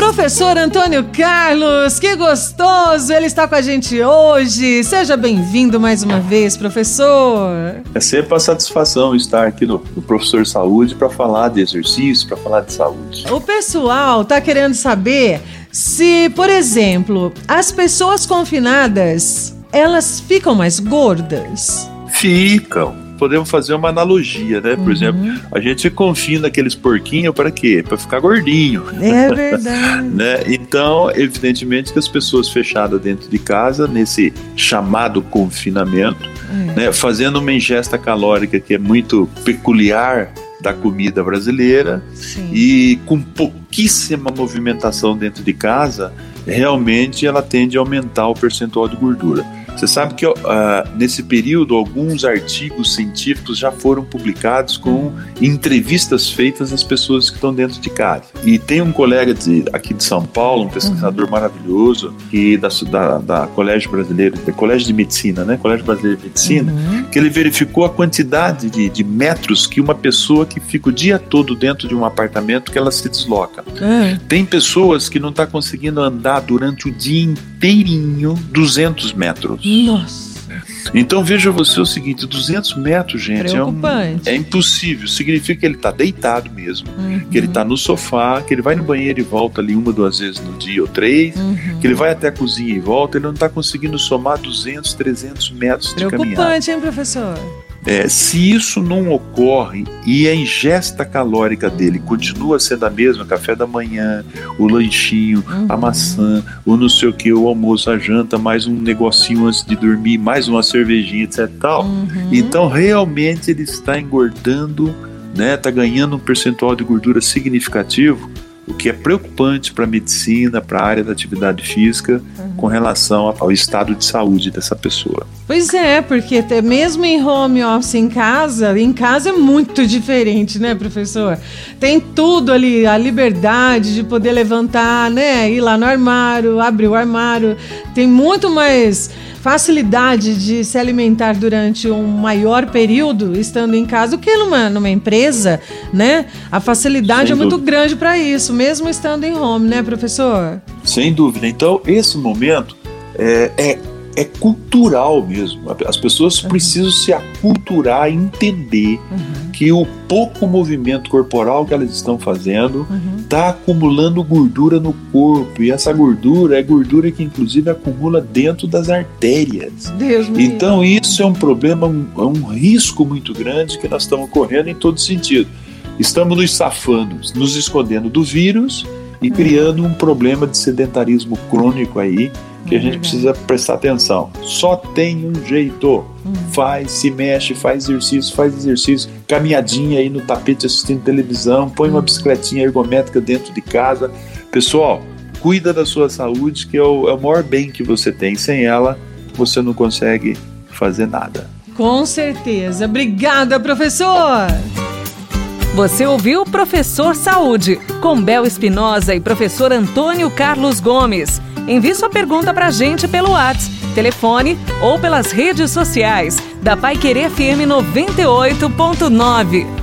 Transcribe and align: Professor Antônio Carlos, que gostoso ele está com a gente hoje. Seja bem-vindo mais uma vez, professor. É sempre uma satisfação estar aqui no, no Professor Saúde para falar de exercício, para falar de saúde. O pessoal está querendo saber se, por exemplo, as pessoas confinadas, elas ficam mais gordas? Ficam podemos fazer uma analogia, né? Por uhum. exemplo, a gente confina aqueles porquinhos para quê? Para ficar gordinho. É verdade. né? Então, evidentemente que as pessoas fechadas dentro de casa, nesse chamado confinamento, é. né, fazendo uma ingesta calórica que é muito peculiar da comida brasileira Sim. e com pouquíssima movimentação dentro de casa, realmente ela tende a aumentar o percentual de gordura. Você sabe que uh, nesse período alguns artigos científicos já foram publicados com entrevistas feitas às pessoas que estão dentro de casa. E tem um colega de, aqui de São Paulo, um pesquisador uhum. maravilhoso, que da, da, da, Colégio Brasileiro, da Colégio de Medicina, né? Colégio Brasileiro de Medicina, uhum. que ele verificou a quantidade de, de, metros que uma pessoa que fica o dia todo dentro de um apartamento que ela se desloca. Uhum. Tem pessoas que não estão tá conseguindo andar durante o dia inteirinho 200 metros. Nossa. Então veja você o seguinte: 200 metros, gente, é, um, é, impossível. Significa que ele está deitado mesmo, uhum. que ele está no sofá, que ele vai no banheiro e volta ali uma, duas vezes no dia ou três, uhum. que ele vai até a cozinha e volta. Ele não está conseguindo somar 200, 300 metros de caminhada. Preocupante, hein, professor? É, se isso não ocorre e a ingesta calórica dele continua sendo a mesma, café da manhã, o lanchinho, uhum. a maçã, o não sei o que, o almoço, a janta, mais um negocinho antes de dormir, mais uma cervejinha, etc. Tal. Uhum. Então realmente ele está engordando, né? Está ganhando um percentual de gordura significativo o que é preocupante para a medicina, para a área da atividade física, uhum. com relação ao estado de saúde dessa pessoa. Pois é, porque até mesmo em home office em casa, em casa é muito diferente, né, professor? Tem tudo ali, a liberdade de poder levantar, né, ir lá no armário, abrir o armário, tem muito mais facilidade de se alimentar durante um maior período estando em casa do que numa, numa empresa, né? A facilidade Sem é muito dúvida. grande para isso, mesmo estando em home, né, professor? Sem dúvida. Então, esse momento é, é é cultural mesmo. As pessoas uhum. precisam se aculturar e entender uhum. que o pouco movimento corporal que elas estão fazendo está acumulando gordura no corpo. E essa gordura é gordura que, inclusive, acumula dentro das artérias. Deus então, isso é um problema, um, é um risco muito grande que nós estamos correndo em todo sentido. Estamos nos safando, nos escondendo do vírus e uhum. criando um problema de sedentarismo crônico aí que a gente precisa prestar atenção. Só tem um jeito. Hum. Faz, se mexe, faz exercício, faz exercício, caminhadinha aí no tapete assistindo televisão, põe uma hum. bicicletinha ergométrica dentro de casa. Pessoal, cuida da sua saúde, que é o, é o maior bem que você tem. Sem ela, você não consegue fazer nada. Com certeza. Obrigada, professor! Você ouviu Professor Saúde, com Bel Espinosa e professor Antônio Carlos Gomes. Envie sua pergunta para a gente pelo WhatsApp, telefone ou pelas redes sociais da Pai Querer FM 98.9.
Professor 0.00 0.56
Antônio 0.56 1.04
Carlos, 1.12 1.98
que 1.98 2.16
gostoso 2.16 3.12
ele 3.12 3.26
está 3.26 3.46
com 3.46 3.54
a 3.54 3.60
gente 3.60 4.02
hoje. 4.02 4.82
Seja 4.82 5.14
bem-vindo 5.14 5.78
mais 5.78 6.02
uma 6.02 6.18
vez, 6.18 6.56
professor. 6.56 7.52
É 7.94 8.00
sempre 8.00 8.32
uma 8.32 8.40
satisfação 8.40 9.14
estar 9.14 9.46
aqui 9.46 9.66
no, 9.66 9.84
no 9.94 10.00
Professor 10.00 10.46
Saúde 10.46 10.94
para 10.94 11.10
falar 11.10 11.50
de 11.50 11.60
exercício, 11.60 12.26
para 12.26 12.38
falar 12.38 12.62
de 12.62 12.72
saúde. 12.72 13.26
O 13.30 13.42
pessoal 13.42 14.22
está 14.22 14.40
querendo 14.40 14.72
saber 14.72 15.42
se, 15.70 16.30
por 16.30 16.48
exemplo, 16.48 17.30
as 17.46 17.70
pessoas 17.70 18.24
confinadas, 18.24 19.54
elas 19.70 20.18
ficam 20.18 20.54
mais 20.54 20.80
gordas? 20.80 21.90
Ficam 22.08 23.09
podemos 23.20 23.50
fazer 23.50 23.74
uma 23.74 23.90
analogia, 23.90 24.62
né? 24.62 24.74
Por 24.74 24.86
uhum. 24.86 24.92
exemplo, 24.92 25.20
a 25.52 25.60
gente 25.60 25.90
confina 25.90 26.48
aqueles 26.48 26.74
porquinhos 26.74 27.34
para 27.34 27.50
quê? 27.50 27.84
Para 27.86 27.98
ficar 27.98 28.18
gordinho. 28.18 28.82
É 28.98 29.28
verdade. 29.28 30.08
né? 30.08 30.42
Então, 30.46 31.10
evidentemente 31.14 31.92
que 31.92 31.98
as 31.98 32.08
pessoas 32.08 32.48
fechadas 32.48 32.98
dentro 32.98 33.28
de 33.28 33.38
casa, 33.38 33.86
nesse 33.86 34.32
chamado 34.56 35.20
confinamento, 35.20 36.26
é. 36.50 36.80
né, 36.80 36.92
fazendo 36.92 37.40
uma 37.40 37.52
ingesta 37.52 37.98
calórica 37.98 38.58
que 38.58 38.72
é 38.72 38.78
muito 38.78 39.28
peculiar 39.44 40.32
da 40.62 40.72
comida 40.72 41.22
brasileira 41.22 42.02
Sim. 42.14 42.48
e 42.52 42.98
com 43.04 43.20
pouquíssima 43.20 44.30
movimentação 44.34 45.14
dentro 45.14 45.42
de 45.42 45.52
casa, 45.52 46.10
realmente 46.46 47.26
ela 47.26 47.42
tende 47.42 47.76
a 47.76 47.80
aumentar 47.80 48.28
o 48.28 48.34
percentual 48.34 48.88
de 48.88 48.96
gordura. 48.96 49.44
Você 49.76 49.86
sabe 49.86 50.14
que 50.14 50.26
uh, 50.26 50.34
nesse 50.96 51.22
período 51.22 51.74
alguns 51.74 52.24
artigos 52.24 52.94
científicos 52.94 53.58
já 53.58 53.72
foram 53.72 54.04
publicados 54.04 54.76
com 54.76 55.12
entrevistas 55.40 56.30
feitas 56.30 56.72
às 56.72 56.82
pessoas 56.82 57.30
que 57.30 57.36
estão 57.36 57.54
dentro 57.54 57.80
de 57.80 57.90
casa. 57.90 58.24
E 58.44 58.58
tem 58.58 58.80
um 58.80 58.92
colega 58.92 59.32
de, 59.32 59.64
aqui 59.72 59.94
de 59.94 60.04
São 60.04 60.24
Paulo, 60.24 60.64
um 60.64 60.68
pesquisador 60.68 61.24
uhum. 61.24 61.30
maravilhoso, 61.30 62.14
que 62.30 62.56
da, 62.56 62.68
da, 62.90 63.18
da, 63.18 63.46
Colégio 63.48 63.90
Brasileiro, 63.90 64.36
da 64.38 64.52
Colégio 64.52 64.86
de 64.86 64.92
Medicina, 64.92 65.44
né? 65.44 65.56
Colégio 65.56 65.84
Brasileiro 65.84 66.18
de 66.18 66.26
Medicina, 66.28 66.72
uhum. 66.72 67.04
que 67.04 67.18
ele 67.18 67.30
verificou 67.30 67.84
a 67.84 67.90
quantidade 67.90 68.68
de, 68.68 68.88
de, 68.88 69.04
metros 69.04 69.66
que 69.66 69.80
uma 69.80 69.94
pessoa 69.94 70.44
que 70.46 70.60
fica 70.60 70.88
o 70.88 70.92
dia 70.92 71.18
todo 71.18 71.54
dentro 71.54 71.88
de 71.88 71.94
um 71.94 72.04
apartamento 72.04 72.70
que 72.70 72.78
ela 72.78 72.90
se 72.90 73.08
desloca. 73.08 73.64
Uhum. 73.66 74.18
Tem 74.28 74.44
pessoas 74.44 75.08
que 75.08 75.18
não 75.18 75.30
estão 75.30 75.46
tá 75.46 75.50
conseguindo 75.50 76.00
andar 76.00 76.40
durante 76.40 76.88
o 76.88 76.92
dia 76.92 77.22
inteirinho 77.22 78.34
200 78.50 79.12
metros. 79.12 79.59
Nossa. 79.64 80.30
Então 80.92 81.22
veja 81.22 81.50
você 81.50 81.80
o 81.80 81.86
seguinte: 81.86 82.26
200 82.26 82.76
metros, 82.76 83.22
gente, 83.22 83.54
é, 83.54 83.64
um, 83.64 83.80
é, 84.26 84.34
impossível. 84.34 85.06
Significa 85.06 85.60
que 85.60 85.66
ele 85.66 85.76
está 85.76 85.90
deitado 85.90 86.50
mesmo, 86.50 86.88
uhum. 86.98 87.20
que 87.30 87.38
ele 87.38 87.46
está 87.46 87.64
no 87.64 87.76
sofá, 87.76 88.42
que 88.42 88.52
ele 88.52 88.62
vai 88.62 88.74
no 88.74 88.82
banheiro 88.82 89.20
e 89.20 89.22
volta 89.22 89.60
ali 89.60 89.74
uma, 89.74 89.92
duas 89.92 90.18
vezes 90.18 90.40
no 90.40 90.52
dia 90.58 90.82
ou 90.82 90.88
três, 90.88 91.36
uhum. 91.36 91.78
que 91.80 91.86
ele 91.86 91.94
vai 91.94 92.10
até 92.10 92.28
a 92.28 92.32
cozinha 92.32 92.74
e 92.74 92.80
volta. 92.80 93.18
Ele 93.18 93.24
não 93.24 93.34
está 93.34 93.48
conseguindo 93.48 93.98
somar 93.98 94.38
200, 94.38 94.94
300 94.94 95.50
metros 95.50 95.94
de 95.94 96.06
caminhada. 96.06 96.18
Preocupante, 96.18 96.70
hein, 96.70 96.80
professor? 96.80 97.38
É, 97.86 98.08
se 98.08 98.52
isso 98.52 98.82
não 98.82 99.10
ocorre 99.10 99.84
e 100.06 100.28
a 100.28 100.34
ingesta 100.34 101.04
calórica 101.04 101.70
dele 101.70 101.98
continua 101.98 102.58
sendo 102.58 102.84
a 102.84 102.90
mesma, 102.90 103.24
café 103.24 103.54
da 103.54 103.66
manhã, 103.66 104.24
o 104.58 104.66
lanchinho, 104.66 105.42
uhum. 105.48 105.66
a 105.68 105.76
maçã, 105.76 106.44
o 106.64 106.76
não 106.76 106.88
sei 106.88 107.08
o 107.08 107.12
que, 107.12 107.32
o 107.32 107.48
almoço, 107.48 107.90
a 107.90 107.98
janta, 107.98 108.36
mais 108.36 108.66
um 108.66 108.74
negocinho 108.74 109.46
antes 109.46 109.64
de 109.64 109.76
dormir, 109.76 110.18
mais 110.18 110.46
uma 110.46 110.62
cervejinha, 110.62 111.24
etc. 111.24 111.50
Tal. 111.58 111.84
Uhum. 111.84 112.28
Então 112.30 112.68
realmente 112.68 113.50
ele 113.50 113.62
está 113.62 113.98
engordando, 113.98 114.94
né? 115.34 115.54
Está 115.54 115.70
ganhando 115.70 116.16
um 116.16 116.18
percentual 116.18 116.76
de 116.76 116.84
gordura 116.84 117.20
significativo 117.20 118.30
o 118.70 118.74
que 118.74 118.88
é 118.88 118.92
preocupante 118.92 119.72
para 119.72 119.84
a 119.84 119.86
medicina, 119.86 120.60
para 120.60 120.80
a 120.80 120.84
área 120.84 121.04
da 121.04 121.12
atividade 121.12 121.62
física, 121.62 122.22
uhum. 122.38 122.52
com 122.56 122.66
relação 122.66 123.34
ao 123.38 123.50
estado 123.50 123.94
de 123.94 124.04
saúde 124.04 124.50
dessa 124.50 124.76
pessoa. 124.76 125.26
Pois 125.46 125.74
é, 125.74 126.00
porque 126.00 126.38
até 126.38 126.62
mesmo 126.62 127.04
em 127.04 127.22
home 127.22 127.64
office 127.64 127.94
em 127.94 128.08
casa, 128.08 128.78
em 128.78 128.92
casa 128.92 129.30
é 129.30 129.32
muito 129.32 129.86
diferente, 129.86 130.58
né, 130.58 130.74
professor? 130.74 131.38
Tem 131.78 132.00
tudo 132.00 132.52
ali, 132.52 132.86
a 132.86 132.96
liberdade 132.96 133.94
de 133.94 134.04
poder 134.04 134.32
levantar, 134.32 135.10
né, 135.10 135.50
ir 135.50 135.60
lá 135.60 135.76
no 135.76 135.86
armário, 135.86 136.60
abrir 136.60 136.86
o 136.86 136.94
armário, 136.94 137.56
tem 137.94 138.06
muito 138.06 138.48
mais 138.48 139.10
facilidade 139.40 140.34
de 140.34 140.64
se 140.64 140.76
alimentar 140.76 141.34
durante 141.34 141.90
um 141.90 142.06
maior 142.06 142.66
período 142.66 143.38
estando 143.38 143.74
em 143.74 143.86
casa 143.86 144.16
do 144.16 144.20
que 144.20 144.36
numa, 144.36 144.68
numa 144.68 144.90
empresa, 144.90 145.60
né? 145.92 146.26
A 146.52 146.60
facilidade 146.60 147.28
Sem 147.28 147.32
é 147.32 147.34
muito 147.34 147.52
dúvida. 147.52 147.70
grande 147.70 147.96
para 147.96 148.18
isso, 148.18 148.52
mesmo 148.52 148.88
estando 148.88 149.24
em 149.24 149.34
home, 149.34 149.66
né, 149.66 149.82
professor? 149.82 150.60
Sem 150.84 151.12
dúvida. 151.12 151.46
Então, 151.46 151.80
esse 151.86 152.18
momento 152.18 152.76
é, 153.18 153.50
é 153.56 153.78
é 154.16 154.24
cultural 154.24 155.24
mesmo. 155.24 155.62
As 155.86 155.96
pessoas 155.96 156.42
uhum. 156.42 156.48
precisam 156.48 156.90
se 156.90 157.12
aculturar 157.12 158.10
e 158.10 158.14
entender 158.14 158.98
uhum. 159.10 159.50
que 159.52 159.72
o 159.72 159.86
pouco 160.08 160.46
movimento 160.46 161.08
corporal 161.08 161.64
que 161.64 161.72
elas 161.72 161.90
estão 161.94 162.18
fazendo 162.18 162.86
está 163.30 163.50
acumulando 163.50 164.24
gordura 164.24 164.80
no 164.80 164.92
corpo. 165.12 165.62
E 165.62 165.70
essa 165.70 165.92
gordura 165.92 166.58
é 166.58 166.62
gordura 166.62 167.12
que, 167.12 167.22
inclusive, 167.22 167.70
acumula 167.70 168.20
dentro 168.20 168.66
das 168.66 168.90
artérias. 168.90 169.88
Deus 169.96 170.28
então, 170.36 170.84
isso 170.84 171.22
é 171.22 171.26
um 171.26 171.32
problema, 171.32 171.86
um, 171.86 172.06
é 172.18 172.22
um 172.22 172.48
risco 172.48 173.06
muito 173.06 173.32
grande 173.32 173.78
que 173.78 173.86
nós 173.86 174.02
estamos 174.02 174.28
correndo 174.30 174.68
em 174.68 174.74
todo 174.74 174.98
sentido. 174.98 175.48
Estamos 175.96 176.36
nos 176.36 176.56
safando, 176.56 177.16
nos 177.36 177.54
escondendo 177.54 178.10
do 178.10 178.24
vírus 178.24 178.84
e 179.22 179.28
uhum. 179.28 179.36
criando 179.36 179.84
um 179.84 179.94
problema 179.94 180.44
de 180.44 180.58
sedentarismo 180.58 181.38
crônico 181.48 182.00
aí 182.00 182.32
que 182.66 182.76
a 182.76 182.78
gente 182.78 182.98
precisa 182.98 183.32
prestar 183.32 183.74
atenção. 183.74 184.30
Só 184.42 184.76
tem 184.76 185.26
um 185.26 185.34
jeito. 185.46 186.04
Hum. 186.24 186.32
Faz, 186.52 186.90
se 186.92 187.10
mexe, 187.10 187.54
faz 187.54 187.84
exercício, 187.84 188.34
faz 188.34 188.54
exercício, 188.54 189.10
caminhadinha 189.26 190.00
aí 190.00 190.10
no 190.10 190.20
tapete 190.20 190.66
assistindo 190.66 191.02
televisão, 191.02 191.70
põe 191.70 191.88
uma 191.88 192.00
hum. 192.00 192.02
bicicletinha 192.02 192.62
ergométrica 192.62 193.20
dentro 193.20 193.52
de 193.52 193.60
casa. 193.60 194.10
Pessoal, 194.52 195.02
cuida 195.40 195.72
da 195.72 195.86
sua 195.86 196.08
saúde, 196.08 196.66
que 196.66 196.76
é 196.76 196.82
o, 196.82 197.08
é 197.08 197.14
o 197.14 197.20
maior 197.20 197.42
bem 197.42 197.70
que 197.70 197.82
você 197.82 198.12
tem. 198.12 198.34
Sem 198.34 198.64
ela, 198.64 198.98
você 199.34 199.62
não 199.62 199.72
consegue 199.72 200.36
fazer 200.68 201.06
nada. 201.06 201.48
Com 201.76 202.04
certeza. 202.04 202.84
Obrigada, 202.84 203.58
professor! 203.58 204.48
Você 205.74 206.04
ouviu 206.04 206.44
Professor 206.44 207.14
Saúde, 207.14 207.76
com 208.02 208.20
Bel 208.20 208.44
Espinosa 208.44 209.14
e 209.14 209.20
professor 209.20 209.72
Antônio 209.72 210.28
Carlos 210.30 210.80
Gomes. 210.80 211.40
Envie 211.70 211.94
sua 211.94 212.10
pergunta 212.10 212.52
para 212.52 212.66
a 212.66 212.70
gente 212.72 213.06
pelo 213.06 213.30
WhatsApp, 213.30 213.70
telefone 213.94 214.58
ou 214.82 214.98
pelas 214.98 215.30
redes 215.30 215.70
sociais 215.70 216.36
da 216.60 216.76
Pai 216.76 216.96
Querer 216.96 217.30
FM 217.30 217.60
98.9. 217.64 219.79